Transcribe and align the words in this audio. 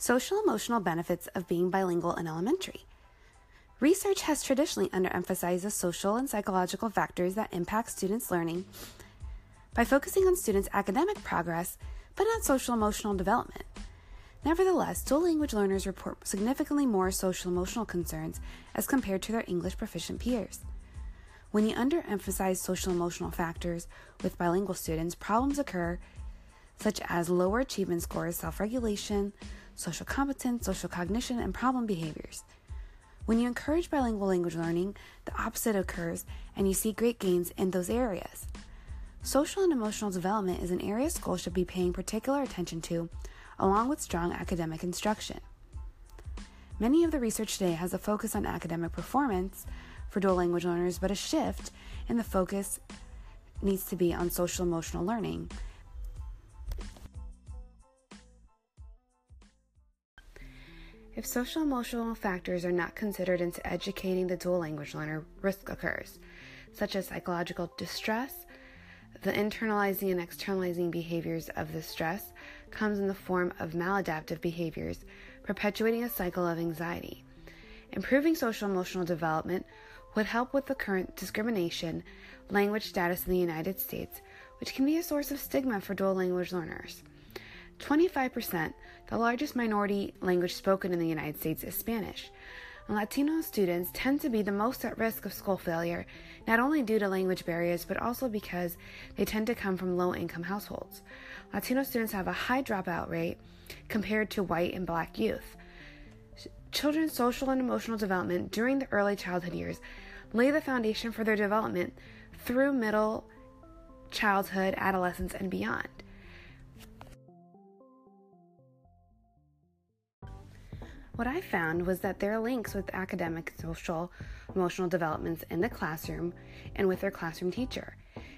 Social 0.00 0.40
emotional 0.40 0.80
benefits 0.80 1.26
of 1.34 1.46
being 1.46 1.68
bilingual 1.68 2.14
in 2.14 2.26
elementary. 2.26 2.86
Research 3.80 4.22
has 4.22 4.42
traditionally 4.42 4.88
underemphasized 4.88 5.60
the 5.60 5.70
social 5.70 6.16
and 6.16 6.26
psychological 6.26 6.88
factors 6.88 7.34
that 7.34 7.52
impact 7.52 7.90
students' 7.90 8.30
learning 8.30 8.64
by 9.74 9.84
focusing 9.84 10.24
on 10.24 10.36
students' 10.36 10.70
academic 10.72 11.22
progress, 11.22 11.76
but 12.16 12.24
not 12.24 12.44
social 12.44 12.72
emotional 12.72 13.12
development. 13.12 13.66
Nevertheless, 14.42 15.02
dual 15.04 15.24
language 15.24 15.52
learners 15.52 15.86
report 15.86 16.26
significantly 16.26 16.86
more 16.86 17.10
social 17.10 17.52
emotional 17.52 17.84
concerns 17.84 18.40
as 18.74 18.86
compared 18.86 19.20
to 19.20 19.32
their 19.32 19.44
English 19.46 19.76
proficient 19.76 20.18
peers. 20.18 20.60
When 21.50 21.68
you 21.68 21.76
underemphasize 21.76 22.56
social 22.56 22.90
emotional 22.90 23.30
factors 23.30 23.86
with 24.22 24.38
bilingual 24.38 24.76
students, 24.76 25.14
problems 25.14 25.58
occur 25.58 25.98
such 26.80 27.00
as 27.08 27.28
lower 27.28 27.60
achievement 27.60 28.02
scores, 28.02 28.36
self 28.36 28.58
regulation, 28.58 29.32
social 29.74 30.06
competence, 30.06 30.66
social 30.66 30.88
cognition, 30.88 31.38
and 31.38 31.54
problem 31.54 31.86
behaviors. 31.86 32.42
When 33.26 33.38
you 33.38 33.46
encourage 33.46 33.90
bilingual 33.90 34.28
language 34.28 34.56
learning, 34.56 34.96
the 35.24 35.40
opposite 35.40 35.76
occurs 35.76 36.24
and 36.56 36.66
you 36.66 36.74
see 36.74 36.92
great 36.92 37.18
gains 37.18 37.52
in 37.56 37.70
those 37.70 37.90
areas. 37.90 38.46
Social 39.22 39.62
and 39.62 39.72
emotional 39.72 40.10
development 40.10 40.62
is 40.62 40.70
an 40.70 40.80
area 40.80 41.10
schools 41.10 41.42
should 41.42 41.54
be 41.54 41.64
paying 41.64 41.92
particular 41.92 42.42
attention 42.42 42.80
to 42.82 43.08
along 43.58 43.88
with 43.88 44.00
strong 44.00 44.32
academic 44.32 44.82
instruction. 44.82 45.40
Many 46.78 47.04
of 47.04 47.10
the 47.10 47.20
research 47.20 47.58
today 47.58 47.72
has 47.72 47.92
a 47.92 47.98
focus 47.98 48.34
on 48.34 48.46
academic 48.46 48.92
performance 48.92 49.66
for 50.08 50.18
dual 50.18 50.34
language 50.34 50.64
learners, 50.64 50.98
but 50.98 51.10
a 51.10 51.14
shift 51.14 51.70
in 52.08 52.16
the 52.16 52.24
focus 52.24 52.80
needs 53.60 53.84
to 53.84 53.96
be 53.96 54.14
on 54.14 54.30
social 54.30 54.64
emotional 54.64 55.04
learning. 55.04 55.50
If 61.20 61.26
social 61.26 61.60
emotional 61.60 62.14
factors 62.14 62.64
are 62.64 62.72
not 62.72 62.94
considered 62.94 63.42
into 63.42 63.66
educating 63.66 64.26
the 64.26 64.38
dual 64.38 64.58
language 64.58 64.94
learner, 64.94 65.26
risk 65.42 65.68
occurs, 65.68 66.18
such 66.72 66.96
as 66.96 67.08
psychological 67.08 67.70
distress, 67.76 68.46
the 69.20 69.30
internalizing 69.30 70.12
and 70.12 70.18
externalizing 70.18 70.90
behaviors 70.90 71.50
of 71.50 71.74
the 71.74 71.82
stress 71.82 72.32
comes 72.70 72.98
in 72.98 73.06
the 73.06 73.12
form 73.12 73.52
of 73.58 73.72
maladaptive 73.72 74.40
behaviors, 74.40 75.04
perpetuating 75.42 76.04
a 76.04 76.08
cycle 76.08 76.46
of 76.46 76.58
anxiety. 76.58 77.22
Improving 77.92 78.34
social 78.34 78.70
emotional 78.70 79.04
development 79.04 79.66
would 80.14 80.24
help 80.24 80.54
with 80.54 80.64
the 80.64 80.74
current 80.74 81.16
discrimination 81.16 82.02
language 82.48 82.86
status 82.86 83.26
in 83.26 83.32
the 83.34 83.38
United 83.38 83.78
States, 83.78 84.22
which 84.58 84.72
can 84.72 84.86
be 84.86 84.96
a 84.96 85.02
source 85.02 85.30
of 85.30 85.38
stigma 85.38 85.82
for 85.82 85.92
dual 85.92 86.14
language 86.14 86.50
learners. 86.50 87.02
25%, 87.80 88.72
the 89.08 89.18
largest 89.18 89.56
minority 89.56 90.14
language 90.20 90.54
spoken 90.54 90.92
in 90.92 90.98
the 90.98 91.08
United 91.08 91.38
States, 91.38 91.64
is 91.64 91.74
Spanish. 91.74 92.30
Latino 92.88 93.40
students 93.40 93.90
tend 93.92 94.20
to 94.20 94.28
be 94.28 94.42
the 94.42 94.50
most 94.50 94.84
at 94.84 94.98
risk 94.98 95.24
of 95.24 95.32
school 95.32 95.56
failure, 95.56 96.04
not 96.48 96.58
only 96.58 96.82
due 96.82 96.98
to 96.98 97.08
language 97.08 97.46
barriers, 97.46 97.84
but 97.84 97.96
also 97.96 98.28
because 98.28 98.76
they 99.16 99.24
tend 99.24 99.46
to 99.46 99.54
come 99.54 99.76
from 99.76 99.96
low 99.96 100.14
income 100.14 100.42
households. 100.42 101.02
Latino 101.54 101.84
students 101.84 102.12
have 102.12 102.26
a 102.26 102.32
high 102.32 102.62
dropout 102.62 103.08
rate 103.08 103.38
compared 103.88 104.28
to 104.30 104.42
white 104.42 104.74
and 104.74 104.86
black 104.86 105.18
youth. 105.18 105.56
Children's 106.72 107.12
social 107.12 107.50
and 107.50 107.60
emotional 107.60 107.96
development 107.96 108.50
during 108.50 108.80
the 108.80 108.88
early 108.90 109.14
childhood 109.14 109.54
years 109.54 109.80
lay 110.32 110.50
the 110.50 110.60
foundation 110.60 111.12
for 111.12 111.22
their 111.22 111.36
development 111.36 111.92
through 112.44 112.72
middle 112.72 113.24
childhood, 114.10 114.74
adolescence, 114.76 115.34
and 115.34 115.50
beyond. 115.50 115.88
What 121.20 121.26
I 121.26 121.42
found 121.42 121.86
was 121.86 122.00
that 122.00 122.18
there 122.18 122.32
are 122.32 122.38
links 122.38 122.72
with 122.72 122.94
academic, 122.94 123.52
social, 123.60 124.10
emotional 124.56 124.88
developments 124.88 125.44
in 125.50 125.60
the 125.60 125.68
classroom 125.68 126.32
and 126.76 126.88
with 126.88 127.02
their 127.02 127.10
classroom 127.10 127.52
teacher. 127.52 127.94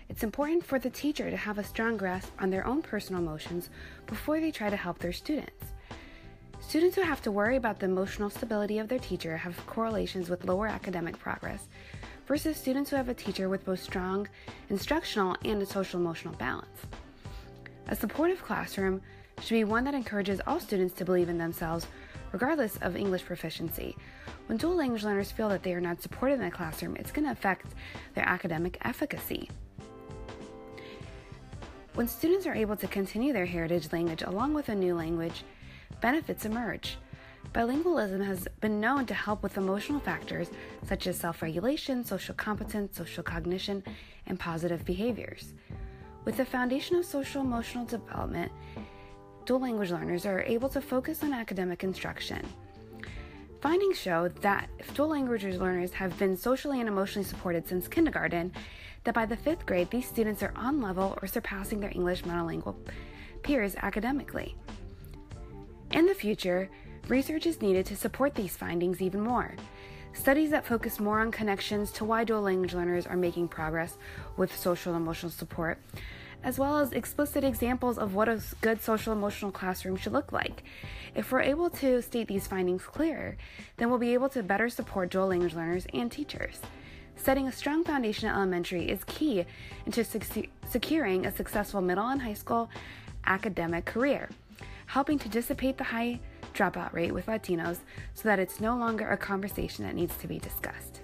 It's 0.09 0.25
important 0.25 0.67
for 0.67 0.81
the 0.81 0.91
teacher 0.91 1.31
to 1.31 1.37
have 1.37 1.59
a 1.59 1.63
strong 1.63 1.97
grasp 1.97 2.33
on 2.41 2.51
their 2.51 2.67
own 2.67 2.83
personal 2.83 3.23
emotions 3.23 3.71
before 4.09 4.41
they 4.41 4.51
try 4.51 4.69
to 4.69 4.75
help 4.75 4.99
their 4.99 5.13
students. 5.13 5.65
Students 6.59 6.97
who 6.97 7.03
have 7.03 7.23
to 7.23 7.31
worry 7.31 7.55
about 7.55 7.79
the 7.79 7.87
emotional 7.87 8.31
stability 8.31 8.81
of 8.81 8.89
their 8.89 8.99
teacher 8.99 9.37
have 9.37 9.65
correlations 9.69 10.29
with 10.29 10.45
lower 10.45 10.67
academic 10.67 11.17
progress 11.21 11.69
versus 12.27 12.57
students 12.57 12.91
who 12.91 12.97
have 12.97 13.09
a 13.09 13.15
teacher 13.15 13.49
with 13.49 13.65
both 13.65 13.81
strong 13.81 14.27
instructional 14.71 15.37
and 15.45 15.63
a 15.63 15.67
social 15.67 16.01
emotional 16.01 16.35
balance. 16.35 16.81
A 17.87 17.95
supportive 17.95 18.43
classroom 18.43 19.03
should 19.43 19.55
be 19.55 19.65
one 19.65 19.85
that 19.85 19.95
encourages 19.95 20.41
all 20.47 20.61
students 20.61 20.95
to 20.95 21.05
believe 21.05 21.29
in 21.29 21.39
themselves 21.39 21.87
regardless 22.33 22.77
of 22.79 22.97
English 22.97 23.25
proficiency. 23.25 23.97
When 24.47 24.59
dual 24.59 24.75
language 24.75 25.05
learners 25.05 25.31
feel 25.31 25.49
that 25.51 25.63
they 25.63 25.75
are 25.75 25.81
not 25.81 26.03
supported 26.03 26.35
in 26.35 26.45
the 26.45 26.51
classroom, 26.51 26.97
it's 26.97 27.13
going 27.13 27.27
to 27.27 27.33
affect 27.33 27.75
their 28.15 28.29
academic 28.29 28.79
efficacy. 28.83 29.51
When 31.95 32.09
students 32.09 32.47
are 32.47 32.55
able 32.55 32.77
to 32.77 32.89
continue 32.89 33.33
their 33.33 33.47
heritage 33.47 33.93
language 33.93 34.23
along 34.23 34.55
with 34.55 34.71
a 34.71 34.75
new 34.75 34.95
language, 34.95 35.45
benefits 36.01 36.47
emerge. 36.47 36.97
Bilingualism 37.53 38.25
has 38.25 38.49
been 38.61 38.81
known 38.81 39.05
to 39.07 39.15
help 39.15 39.43
with 39.43 39.59
emotional 39.59 40.01
factors 40.01 40.49
such 40.87 41.07
as 41.07 41.19
self 41.19 41.43
regulation, 41.43 42.03
social 42.03 42.35
competence, 42.35 42.97
social 42.97 43.23
cognition, 43.23 43.85
and 44.27 44.41
positive 44.41 44.87
behaviors. 44.87 45.53
With 46.25 46.39
the 46.39 46.47
foundation 46.47 46.97
of 46.97 47.05
social 47.05 47.43
emotional 47.43 47.85
development, 47.85 48.53
dual 49.45 49.61
language 49.61 49.91
learners 49.91 50.27
are 50.27 50.43
able 50.43 50.69
to 50.69 50.81
focus 50.81 51.23
on 51.23 51.33
academic 51.33 51.83
instruction. 51.83 52.47
Findings 53.61 53.99
show 53.99 54.29
that 54.41 54.69
if 54.79 54.95
dual 54.95 55.09
language 55.09 55.45
learners 55.45 55.93
have 55.93 56.19
been 56.19 56.37
socially 56.37 56.81
and 56.81 56.89
emotionally 56.89 57.27
supported 57.27 57.67
since 57.67 57.87
kindergarten, 57.89 58.53
that 59.05 59.15
by 59.15 59.27
the 59.27 59.37
fifth 59.37 59.67
grade, 59.67 59.91
these 59.91 60.09
students 60.09 60.43
are 60.43 60.53
on 60.57 60.81
level 60.81 61.17
or 61.21 61.29
surpassing 61.29 61.81
their 61.81 61.91
English 61.91 62.23
monolingual 62.23 62.77
peers 63.43 63.75
academically. 63.83 64.57
In 65.93 66.07
the 66.07 66.15
future, 66.15 66.69
research 67.09 67.47
is 67.47 67.61
needed 67.61 67.87
to 67.87 67.97
support 67.97 68.35
these 68.35 68.57
findings 68.57 69.03
even 69.03 69.21
more. 69.21 69.55
Studies 70.13 70.51
that 70.51 70.67
focus 70.67 71.01
more 71.01 71.21
on 71.21 71.31
connections 71.31 71.91
to 71.93 72.05
why 72.05 72.25
dual 72.25 72.43
language 72.43 72.75
learners 72.75 73.07
are 73.07 73.17
making 73.17 73.49
progress 73.49 73.97
with 74.37 74.57
social 74.57 74.95
and 74.95 75.03
emotional 75.03 75.33
support 75.33 75.79
as 76.45 76.59
well 76.59 76.79
as 76.79 76.93
explicit 76.93 77.45
examples 77.45 77.99
of 77.99 78.15
what 78.15 78.29
a 78.29 78.41
good 78.61 78.81
social 78.81 79.13
emotional 79.13 79.53
classroom 79.53 79.97
should 79.97 80.13
look 80.13 80.33
like. 80.33 80.63
If 81.15 81.31
we're 81.31 81.43
able 81.43 81.71
to 81.71 82.01
state 82.01 82.29
these 82.29 82.47
findings 82.47 82.83
clear, 82.83 83.37
then 83.77 83.91
we'll 83.91 83.99
be 83.99 84.15
able 84.15 84.29
to 84.31 84.43
better 84.43 84.69
support 84.69 85.11
dual 85.11 85.29
language 85.29 85.55
learners 85.55 85.87
and 85.93 86.11
teachers. 86.11 86.61
Setting 87.17 87.47
a 87.47 87.53
strong 87.53 87.85
foundation 87.85 88.29
at 88.29 88.35
elementary 88.35 88.89
is 88.89 89.05
key 89.05 89.45
into 89.85 90.05
securing 90.69 91.27
a 91.27 91.37
successful 91.37 91.81
middle 91.81 92.09
and 92.09 92.23
high 92.23 92.35
school 92.35 92.71
academic 93.25 93.85
career, 93.85 94.31
helping 94.87 95.19
to 95.19 95.29
dissipate 95.29 95.79
the 95.79 95.85
high 95.85 96.19
dropout 96.55 96.93
rate 96.93 97.13
with 97.13 97.27
Latinos 97.27 97.79
so 98.15 98.25
that 98.25 98.39
it's 98.39 98.61
no 98.61 98.77
longer 98.77 99.09
a 99.09 99.17
conversation 99.17 99.85
that 99.85 99.95
needs 99.95 100.17
to 100.17 100.27
be 100.27 100.39
discussed. 100.39 101.02